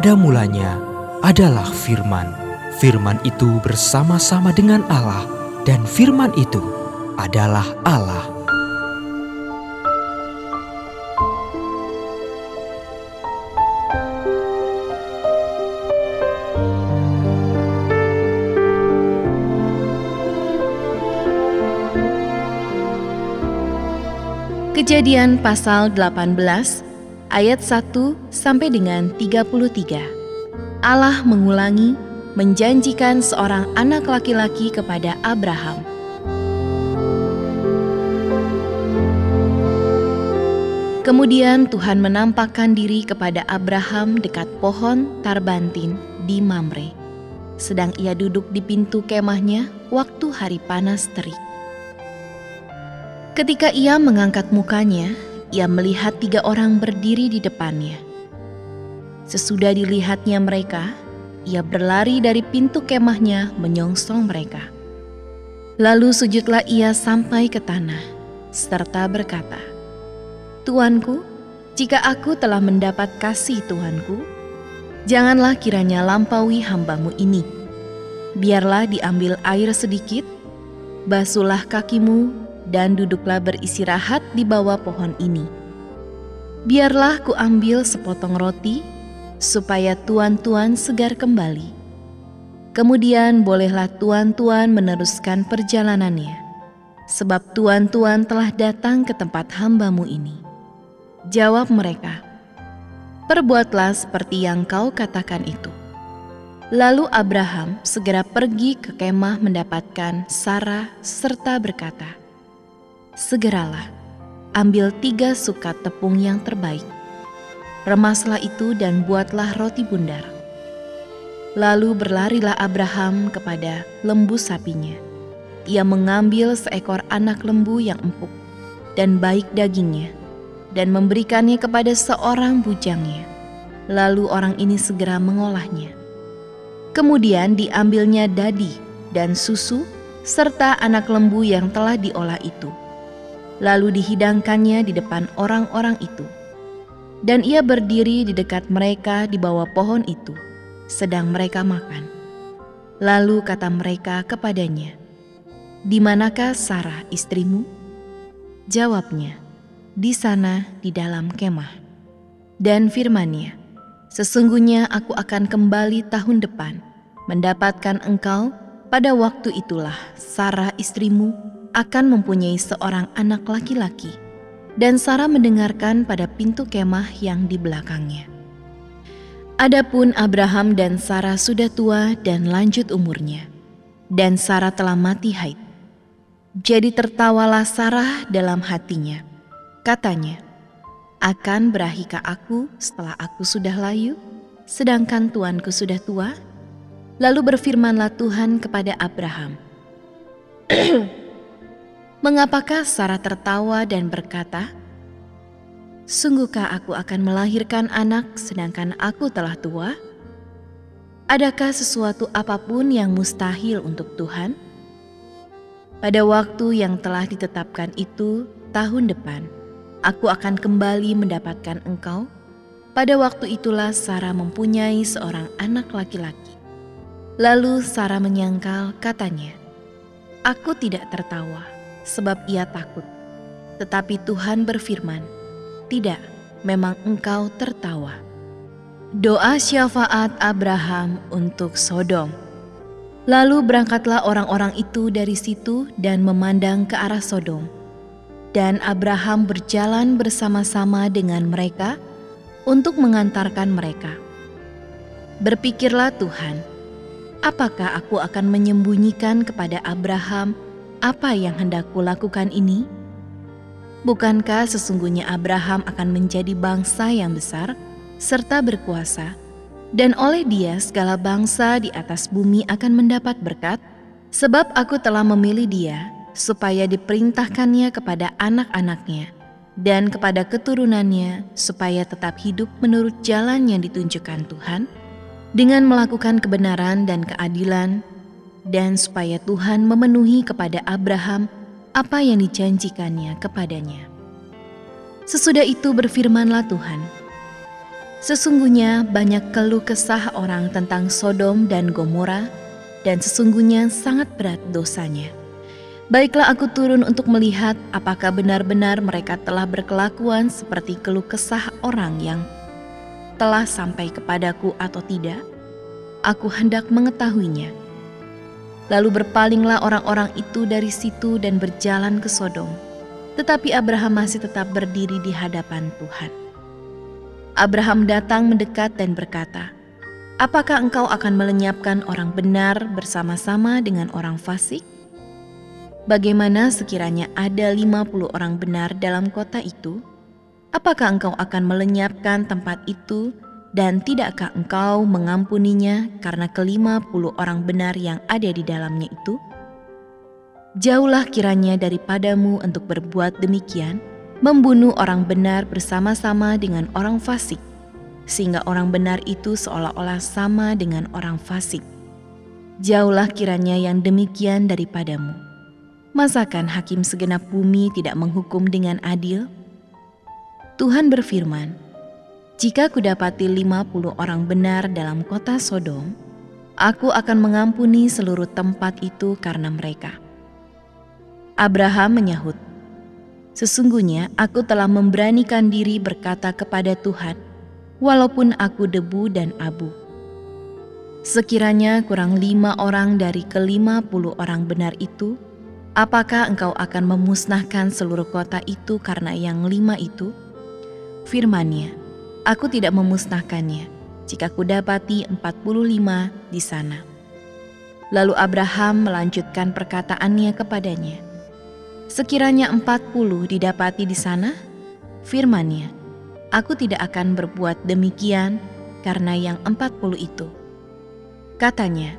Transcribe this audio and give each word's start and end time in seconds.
Pada 0.00 0.16
mulanya 0.16 0.80
adalah 1.20 1.68
firman. 1.68 2.32
Firman 2.80 3.20
itu 3.20 3.60
bersama-sama 3.60 4.48
dengan 4.48 4.80
Allah 4.88 5.28
dan 5.68 5.84
firman 5.84 6.32
itu 6.40 6.64
adalah 7.20 7.68
Allah. 7.84 8.24
Kejadian 24.72 25.36
pasal 25.44 25.92
18 25.92 26.89
ayat 27.30 27.62
1 27.62 27.94
sampai 28.34 28.68
dengan 28.74 29.14
33. 29.16 30.82
Allah 30.82 31.22
mengulangi 31.22 31.94
menjanjikan 32.34 33.22
seorang 33.22 33.66
anak 33.74 34.06
laki-laki 34.06 34.70
kepada 34.70 35.14
Abraham. 35.22 35.82
Kemudian 41.00 41.66
Tuhan 41.66 41.98
menampakkan 41.98 42.76
diri 42.76 43.02
kepada 43.02 43.42
Abraham 43.50 44.20
dekat 44.20 44.46
pohon 44.62 45.08
tarbantin 45.26 45.98
di 46.28 46.38
Mamre. 46.38 46.94
Sedang 47.58 47.90
ia 47.98 48.14
duduk 48.14 48.46
di 48.54 48.62
pintu 48.62 49.02
kemahnya 49.02 49.66
waktu 49.90 50.30
hari 50.30 50.62
panas 50.70 51.10
terik. 51.18 51.36
Ketika 53.34 53.72
ia 53.74 53.96
mengangkat 53.96 54.52
mukanya, 54.54 55.10
ia 55.50 55.66
melihat 55.66 56.14
tiga 56.22 56.42
orang 56.46 56.78
berdiri 56.78 57.26
di 57.26 57.42
depannya. 57.42 57.98
Sesudah 59.26 59.74
dilihatnya 59.74 60.38
mereka, 60.42 60.94
ia 61.46 61.62
berlari 61.62 62.22
dari 62.22 62.42
pintu 62.42 62.82
kemahnya 62.82 63.54
menyongsong 63.58 64.30
mereka. 64.30 64.70
Lalu 65.80 66.12
sujudlah 66.14 66.62
ia 66.66 66.94
sampai 66.94 67.50
ke 67.50 67.58
tanah, 67.58 68.02
serta 68.54 69.06
berkata, 69.10 69.58
Tuanku, 70.66 71.24
jika 71.74 72.04
aku 72.04 72.36
telah 72.36 72.60
mendapat 72.60 73.08
kasih 73.16 73.64
Tuanku, 73.64 74.20
janganlah 75.08 75.56
kiranya 75.56 76.04
lampaui 76.04 76.60
hambamu 76.60 77.10
ini. 77.16 77.40
Biarlah 78.36 78.86
diambil 78.86 79.40
air 79.42 79.72
sedikit, 79.72 80.22
basuhlah 81.08 81.64
kakimu, 81.64 82.49
dan 82.70 82.96
duduklah 82.96 83.42
beristirahat 83.42 84.22
di 84.32 84.46
bawah 84.46 84.78
pohon 84.80 85.12
ini. 85.18 85.44
Biarlah 86.64 87.20
ku 87.26 87.36
ambil 87.36 87.84
sepotong 87.84 88.38
roti, 88.38 88.80
supaya 89.42 89.98
tuan-tuan 90.08 90.78
segar 90.78 91.18
kembali. 91.18 91.76
Kemudian 92.72 93.42
bolehlah 93.42 93.90
tuan-tuan 93.98 94.70
meneruskan 94.70 95.42
perjalanannya, 95.50 96.32
sebab 97.10 97.52
tuan-tuan 97.52 98.22
telah 98.22 98.54
datang 98.54 99.02
ke 99.02 99.12
tempat 99.12 99.50
hambamu 99.52 100.06
ini. 100.06 100.38
Jawab 101.28 101.68
mereka, 101.68 102.30
Perbuatlah 103.30 103.94
seperti 103.94 104.42
yang 104.42 104.66
kau 104.66 104.90
katakan 104.90 105.46
itu. 105.46 105.70
Lalu 106.74 107.06
Abraham 107.14 107.78
segera 107.86 108.26
pergi 108.26 108.74
ke 108.74 108.90
kemah 108.98 109.38
mendapatkan 109.38 110.26
Sarah 110.26 110.90
serta 110.98 111.62
berkata, 111.62 112.10
Segeralah, 113.18 113.90
ambil 114.54 114.94
tiga 115.02 115.34
sukat 115.34 115.74
tepung 115.82 116.14
yang 116.14 116.38
terbaik. 116.46 116.86
Remaslah 117.82 118.38
itu 118.38 118.70
dan 118.78 119.02
buatlah 119.02 119.58
roti 119.58 119.82
bundar. 119.82 120.22
Lalu 121.58 121.98
berlarilah 121.98 122.54
Abraham 122.54 123.26
kepada 123.34 123.82
lembu 124.06 124.38
sapinya. 124.38 124.94
Ia 125.66 125.82
mengambil 125.82 126.54
seekor 126.54 127.02
anak 127.10 127.42
lembu 127.42 127.82
yang 127.82 127.98
empuk 127.98 128.30
dan 128.94 129.18
baik 129.18 129.50
dagingnya, 129.58 130.14
dan 130.70 130.94
memberikannya 130.94 131.58
kepada 131.58 131.90
seorang 131.90 132.62
bujangnya. 132.62 133.26
Lalu 133.90 134.30
orang 134.30 134.54
ini 134.62 134.78
segera 134.78 135.18
mengolahnya. 135.18 135.90
Kemudian 136.94 137.58
diambilnya 137.58 138.30
dadi 138.30 138.70
dan 139.10 139.34
susu 139.34 139.82
serta 140.22 140.78
anak 140.78 141.10
lembu 141.10 141.42
yang 141.42 141.74
telah 141.74 141.98
diolah 141.98 142.38
itu. 142.46 142.70
Lalu 143.60 144.00
dihidangkannya 144.00 144.88
di 144.88 144.92
depan 144.96 145.28
orang-orang 145.36 146.00
itu. 146.00 146.24
Dan 147.20 147.44
ia 147.44 147.60
berdiri 147.60 148.24
di 148.24 148.32
dekat 148.32 148.72
mereka 148.72 149.28
di 149.28 149.36
bawah 149.36 149.68
pohon 149.76 150.00
itu, 150.08 150.32
sedang 150.88 151.36
mereka 151.36 151.60
makan. 151.60 152.08
Lalu 153.04 153.44
kata 153.44 153.68
mereka 153.68 154.24
kepadanya, 154.24 154.96
"Di 155.84 156.00
manakah 156.00 156.56
Sarah 156.56 157.04
istrimu?" 157.12 157.68
Jawabnya, 158.72 159.36
di 159.92 160.16
sana 160.16 160.64
di 160.80 160.88
dalam 160.88 161.28
kemah. 161.28 161.76
Dan 162.56 162.88
firmannya, 162.88 163.56
sesungguhnya 164.08 164.88
aku 164.88 165.12
akan 165.12 165.44
kembali 165.44 166.08
tahun 166.08 166.40
depan, 166.40 166.80
mendapatkan 167.28 168.00
engkau 168.08 168.52
pada 168.88 169.12
waktu 169.12 169.52
itulah 169.52 169.96
Sarah 170.16 170.72
istrimu 170.80 171.49
akan 171.72 172.14
mempunyai 172.18 172.58
seorang 172.58 173.06
anak 173.14 173.46
laki-laki. 173.46 174.10
Dan 174.78 174.96
Sarah 174.96 175.26
mendengarkan 175.26 176.06
pada 176.06 176.30
pintu 176.30 176.64
kemah 176.64 177.10
yang 177.20 177.50
di 177.50 177.58
belakangnya. 177.58 178.24
Adapun 179.60 180.16
Abraham 180.16 180.72
dan 180.72 180.96
Sarah 180.96 181.36
sudah 181.36 181.68
tua 181.68 182.16
dan 182.24 182.48
lanjut 182.48 182.88
umurnya, 182.88 183.44
dan 184.08 184.40
Sarah 184.40 184.72
telah 184.72 184.96
mati 184.96 185.36
haid. 185.36 185.58
Jadi 186.56 186.96
tertawalah 186.96 187.66
Sarah 187.68 188.24
dalam 188.32 188.64
hatinya 188.64 189.30
Katanya, 189.80 190.36
akan 191.24 191.72
berahikah 191.72 192.20
aku 192.20 192.68
setelah 192.76 193.16
aku 193.16 193.48
sudah 193.48 193.72
layu, 193.80 194.12
sedangkan 194.68 195.32
tuanku 195.32 195.72
sudah 195.72 195.96
tua? 195.96 196.36
Lalu 197.16 197.52
berfirmanlah 197.52 198.12
Tuhan 198.20 198.60
kepada 198.60 198.92
Abraham, 199.00 199.56
Mengapakah 202.20 202.84
Sarah 202.84 203.20
tertawa 203.20 203.88
dan 203.88 204.12
berkata, 204.12 204.68
Sungguhkah 206.04 206.68
aku 206.74 206.92
akan 206.92 207.20
melahirkan 207.24 207.88
anak 207.88 208.36
sedangkan 208.36 208.92
aku 209.00 209.32
telah 209.32 209.56
tua? 209.56 209.96
Adakah 211.30 211.70
sesuatu 211.70 212.26
apa 212.34 212.58
pun 212.58 212.90
yang 212.90 213.14
mustahil 213.16 213.80
untuk 213.80 214.18
Tuhan? 214.20 214.52
Pada 216.02 216.20
waktu 216.26 216.82
yang 216.82 216.98
telah 217.00 217.24
ditetapkan 217.24 217.94
itu 217.94 218.44
tahun 218.74 219.08
depan, 219.08 219.46
Aku 220.00 220.32
akan 220.32 220.56
kembali 220.56 221.12
mendapatkan 221.12 221.84
engkau. 221.84 222.24
Pada 222.96 223.20
waktu 223.20 223.60
itulah 223.60 223.92
Sarah 223.92 224.32
mempunyai 224.32 225.04
seorang 225.04 225.52
anak 225.60 225.92
laki-laki. 225.92 226.56
Lalu 227.36 227.84
Sarah 227.84 228.16
menyangkal, 228.16 228.96
katanya, 228.96 229.52
"Aku 230.40 230.72
tidak 230.72 231.12
tertawa, 231.12 231.68
sebab 232.04 232.40
ia 232.50 232.66
takut." 232.68 233.04
Tetapi 233.80 234.20
Tuhan 234.28 234.68
berfirman, 234.68 235.22
"Tidak, 235.88 236.20
memang 236.66 236.94
engkau 237.08 237.48
tertawa." 237.56 238.16
Doa 239.10 239.58
syafaat 239.58 240.30
Abraham 240.38 241.18
untuk 241.34 241.74
Sodom. 241.74 242.30
Lalu 243.26 243.62
berangkatlah 243.66 244.22
orang-orang 244.22 244.72
itu 244.78 245.10
dari 245.10 245.34
situ 245.34 245.90
dan 245.98 246.22
memandang 246.22 246.86
ke 246.86 246.94
arah 246.94 247.20
Sodom 247.20 247.80
dan 248.50 248.82
Abraham 248.82 249.46
berjalan 249.46 250.18
bersama-sama 250.18 251.06
dengan 251.06 251.46
mereka 251.46 251.94
untuk 252.66 252.98
mengantarkan 252.98 253.70
mereka. 253.70 254.10
Berpikirlah 255.40 256.12
Tuhan, 256.18 256.60
apakah 257.40 257.96
aku 257.96 258.20
akan 258.20 258.50
menyembunyikan 258.50 259.46
kepada 259.46 259.80
Abraham 259.86 260.52
apa 261.00 261.32
yang 261.32 261.56
hendak 261.56 261.88
kulakukan 261.92 262.52
ini? 262.52 262.84
Bukankah 264.04 264.64
sesungguhnya 264.64 265.28
Abraham 265.28 265.84
akan 265.84 266.08
menjadi 266.12 266.56
bangsa 266.56 267.12
yang 267.12 267.36
besar 267.36 267.76
serta 268.20 268.60
berkuasa, 268.60 269.36
dan 269.92 270.12
oleh 270.16 270.44
dia 270.44 270.76
segala 270.80 271.16
bangsa 271.16 271.80
di 271.80 271.92
atas 271.92 272.28
bumi 272.28 272.64
akan 272.68 272.92
mendapat 272.96 273.36
berkat, 273.40 273.80
sebab 274.32 274.68
aku 274.76 275.00
telah 275.00 275.24
memilih 275.24 275.68
dia 275.68 275.98
supaya 276.32 276.86
diperintahkannya 276.86 277.90
kepada 277.90 278.32
anak-anaknya 278.38 279.34
dan 279.80 280.12
kepada 280.12 280.44
keturunannya 280.46 281.42
supaya 281.56 282.04
tetap 282.04 282.38
hidup 282.38 282.68
menurut 282.84 283.16
jalan 283.24 283.66
yang 283.66 283.80
ditunjukkan 283.82 284.46
Tuhan 284.46 284.86
dengan 285.56 285.82
melakukan 285.88 286.38
kebenaran 286.38 287.08
dan 287.08 287.26
keadilan 287.26 288.04
dan 288.68 288.98
supaya 288.98 289.40
Tuhan 289.44 289.88
memenuhi 289.88 290.44
kepada 290.44 290.84
Abraham 290.84 291.48
apa 291.96 292.20
yang 292.20 292.42
dijanjikannya 292.42 293.38
kepadanya. 293.40 294.06
Sesudah 295.24 295.62
itu 295.62 295.94
berfirmanlah 295.94 296.66
Tuhan, 296.66 297.00
Sesungguhnya 298.20 299.00
banyak 299.08 299.48
keluh 299.56 299.80
kesah 299.80 300.36
orang 300.36 300.68
tentang 300.68 301.08
Sodom 301.08 301.64
dan 301.64 301.88
Gomora, 301.88 302.52
dan 303.00 303.16
sesungguhnya 303.16 303.88
sangat 303.88 304.28
berat 304.36 304.60
dosanya. 304.76 305.32
Baiklah 306.12 306.52
aku 306.52 306.68
turun 306.76 307.00
untuk 307.00 307.24
melihat 307.32 307.80
apakah 307.96 308.28
benar-benar 308.28 309.00
mereka 309.00 309.40
telah 309.40 309.64
berkelakuan 309.64 310.52
seperti 310.52 311.00
keluh 311.00 311.24
kesah 311.24 311.72
orang 311.80 312.20
yang 312.20 312.40
telah 313.40 313.64
sampai 313.64 314.12
kepadaku 314.12 314.76
atau 314.76 315.00
tidak. 315.00 315.40
Aku 316.20 316.52
hendak 316.52 316.92
mengetahuinya. 316.92 317.72
Lalu 318.90 319.22
berpalinglah 319.22 319.86
orang-orang 319.86 320.34
itu 320.34 320.66
dari 320.66 320.90
situ 320.90 321.38
dan 321.38 321.62
berjalan 321.62 322.18
ke 322.18 322.26
Sodom. 322.26 322.68
Tetapi 323.38 323.70
Abraham 323.70 324.18
masih 324.18 324.42
tetap 324.42 324.66
berdiri 324.74 325.22
di 325.22 325.30
hadapan 325.30 325.94
Tuhan. 326.02 326.30
Abraham 327.54 328.04
datang 328.10 328.50
mendekat 328.50 328.98
dan 328.98 329.14
berkata, 329.14 329.70
Apakah 330.42 330.80
engkau 330.80 331.04
akan 331.04 331.36
melenyapkan 331.36 332.00
orang 332.08 332.32
benar 332.32 332.80
bersama-sama 332.96 333.78
dengan 333.84 334.08
orang 334.16 334.40
fasik? 334.40 334.80
Bagaimana 336.08 336.72
sekiranya 336.72 337.28
ada 337.36 337.70
50 337.70 338.32
orang 338.32 338.56
benar 338.56 338.96
dalam 338.96 339.28
kota 339.28 339.60
itu? 339.60 340.00
Apakah 340.72 341.12
engkau 341.14 341.36
akan 341.36 341.62
melenyapkan 341.68 342.48
tempat 342.48 342.80
itu 342.88 343.36
dan 343.70 344.02
tidakkah 344.02 344.50
engkau 344.58 345.06
mengampuninya 345.06 346.10
karena 346.18 346.50
kelima 346.50 346.98
puluh 346.98 347.30
orang 347.38 347.62
benar 347.62 347.94
yang 347.94 348.18
ada 348.26 348.50
di 348.50 348.62
dalamnya 348.66 349.06
itu? 349.06 349.38
Jauhlah 350.78 351.26
kiranya 351.26 351.74
daripadamu 351.74 352.62
untuk 352.62 352.86
berbuat 352.86 353.42
demikian, 353.42 353.98
membunuh 354.38 354.94
orang 354.98 355.26
benar 355.26 355.66
bersama-sama 355.66 356.54
dengan 356.54 356.86
orang 356.94 357.18
fasik, 357.18 357.58
sehingga 358.26 358.62
orang 358.70 358.94
benar 358.94 359.18
itu 359.26 359.58
seolah-olah 359.58 360.22
sama 360.22 360.78
dengan 360.78 361.10
orang 361.10 361.38
fasik. 361.42 361.82
Jauhlah 362.80 363.28
kiranya 363.34 363.74
yang 363.74 364.00
demikian 364.00 364.70
daripadamu. 364.70 365.34
Masakan 366.14 366.66
hakim 366.70 367.02
segenap 367.02 367.42
bumi 367.50 367.90
tidak 367.94 368.14
menghukum 368.18 368.66
dengan 368.66 369.02
adil? 369.02 369.50
Tuhan 370.78 371.12
berfirman, 371.12 371.76
jika 372.60 372.92
kudapati 372.92 373.48
lima 373.48 373.88
puluh 373.88 374.12
orang 374.20 374.44
benar 374.44 374.84
dalam 374.92 375.24
kota 375.24 375.56
Sodom, 375.56 376.12
aku 376.76 377.08
akan 377.08 377.40
mengampuni 377.40 378.04
seluruh 378.04 378.44
tempat 378.52 379.00
itu 379.00 379.32
karena 379.40 379.72
mereka. 379.72 380.20
Abraham 381.56 382.20
menyahut, 382.20 382.56
Sesungguhnya 383.56 384.28
aku 384.40 384.60
telah 384.60 384.88
memberanikan 384.88 385.72
diri 385.72 385.96
berkata 385.96 386.52
kepada 386.52 386.96
Tuhan, 387.00 387.36
walaupun 388.00 388.52
aku 388.56 388.88
debu 388.88 389.32
dan 389.32 389.56
abu. 389.60 389.88
Sekiranya 391.20 392.00
kurang 392.04 392.40
lima 392.40 392.72
orang 392.80 393.20
dari 393.20 393.44
kelima 393.44 394.00
puluh 394.00 394.32
orang 394.40 394.64
benar 394.64 394.96
itu, 395.00 395.36
apakah 395.92 396.48
engkau 396.48 396.72
akan 396.76 397.04
memusnahkan 397.08 397.92
seluruh 397.92 398.28
kota 398.28 398.64
itu 398.64 398.96
karena 399.00 399.32
yang 399.36 399.64
lima 399.64 399.96
itu? 400.00 400.32
Firmannya, 401.28 401.99
Aku 402.48 402.72
tidak 402.72 402.96
memusnahkannya 402.96 403.84
jika 404.24 404.48
kudapati 404.48 405.28
45 405.28 406.32
di 406.48 406.60
sana. 406.62 407.04
Lalu 408.08 408.32
Abraham 408.32 409.04
melanjutkan 409.04 409.76
perkataannya 409.76 410.56
kepadanya. 410.56 411.20
Sekiranya 412.08 412.72
40 412.72 413.44
didapati 413.44 414.08
di 414.08 414.16
sana, 414.16 414.56
firmannya, 415.22 415.92
aku 416.48 416.74
tidak 416.80 417.12
akan 417.12 417.36
berbuat 417.36 417.84
demikian 417.84 418.56
karena 419.04 419.36
yang 419.36 419.58
40 419.68 420.16
itu. 420.16 420.48
Katanya, 421.60 422.16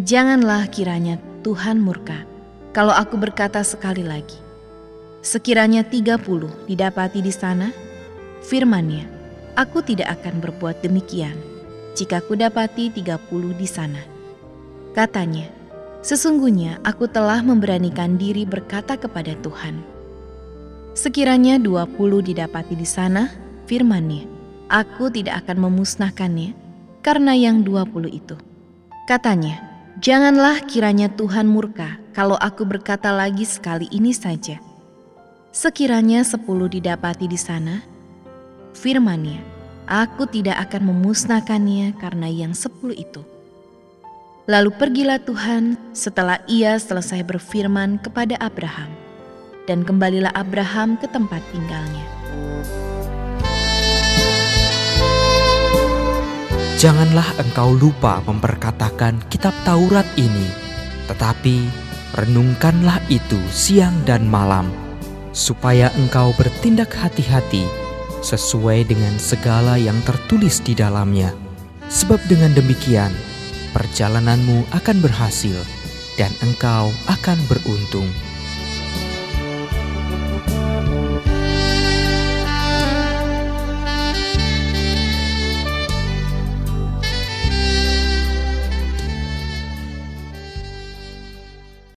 janganlah 0.00 0.64
kiranya 0.72 1.20
Tuhan 1.44 1.76
murka 1.78 2.24
kalau 2.72 2.96
aku 2.96 3.20
berkata 3.20 3.60
sekali 3.62 4.00
lagi. 4.00 4.40
Sekiranya 5.20 5.84
30 5.84 6.24
didapati 6.64 7.20
di 7.20 7.30
sana, 7.34 7.68
firmannya, 8.42 9.17
Aku 9.58 9.82
tidak 9.82 10.22
akan 10.22 10.38
berbuat 10.38 10.86
demikian 10.86 11.34
jika 11.98 12.22
kudapati 12.22 12.94
puluh 13.26 13.50
di 13.58 13.66
sana. 13.66 13.98
Katanya, 14.94 15.50
sesungguhnya 15.98 16.78
aku 16.86 17.10
telah 17.10 17.42
memberanikan 17.42 18.14
diri 18.14 18.46
berkata 18.46 18.94
kepada 18.94 19.34
Tuhan. 19.42 19.82
Sekiranya 20.94 21.58
dua 21.58 21.90
puluh 21.90 22.22
didapati 22.22 22.78
di 22.78 22.86
sana, 22.86 23.34
firmannya, 23.66 24.30
aku 24.70 25.10
tidak 25.10 25.42
akan 25.42 25.66
memusnahkannya 25.66 26.54
karena 27.02 27.34
yang 27.34 27.66
dua 27.66 27.82
puluh 27.82 28.14
itu. 28.14 28.38
Katanya, 29.10 29.58
janganlah 29.98 30.62
kiranya 30.70 31.10
Tuhan 31.18 31.50
murka 31.50 31.98
kalau 32.14 32.38
aku 32.38 32.62
berkata 32.62 33.10
lagi 33.10 33.42
sekali 33.42 33.90
ini 33.90 34.14
saja. 34.14 34.62
Sekiranya 35.50 36.22
sepuluh 36.22 36.70
didapati 36.70 37.26
di 37.26 37.38
sana, 37.40 37.82
firmannya, 38.78 39.47
aku 39.88 40.28
tidak 40.28 40.68
akan 40.68 40.92
memusnahkannya 40.92 41.96
karena 41.96 42.28
yang 42.28 42.52
sepuluh 42.52 42.92
itu. 42.92 43.24
Lalu 44.44 44.70
pergilah 44.76 45.20
Tuhan 45.20 45.76
setelah 45.96 46.40
ia 46.48 46.76
selesai 46.76 47.24
berfirman 47.24 48.00
kepada 48.00 48.36
Abraham, 48.40 48.92
dan 49.64 49.84
kembalilah 49.84 50.32
Abraham 50.36 51.00
ke 51.00 51.08
tempat 51.08 51.40
tinggalnya. 51.52 52.04
Janganlah 56.78 57.26
engkau 57.42 57.74
lupa 57.74 58.22
memperkatakan 58.22 59.18
kitab 59.28 59.52
Taurat 59.66 60.06
ini, 60.14 60.46
tetapi 61.10 61.66
renungkanlah 62.14 63.02
itu 63.10 63.36
siang 63.50 63.92
dan 64.08 64.24
malam, 64.30 64.70
supaya 65.34 65.90
engkau 65.98 66.32
bertindak 66.38 66.88
hati-hati 66.94 67.87
sesuai 68.22 68.88
dengan 68.88 69.14
segala 69.16 69.78
yang 69.78 69.98
tertulis 70.02 70.58
di 70.62 70.74
dalamnya. 70.74 71.32
Sebab 71.88 72.20
dengan 72.28 72.52
demikian, 72.52 73.12
perjalananmu 73.72 74.68
akan 74.74 74.96
berhasil 75.00 75.56
dan 76.20 76.34
engkau 76.44 76.92
akan 77.08 77.38
beruntung. 77.48 78.10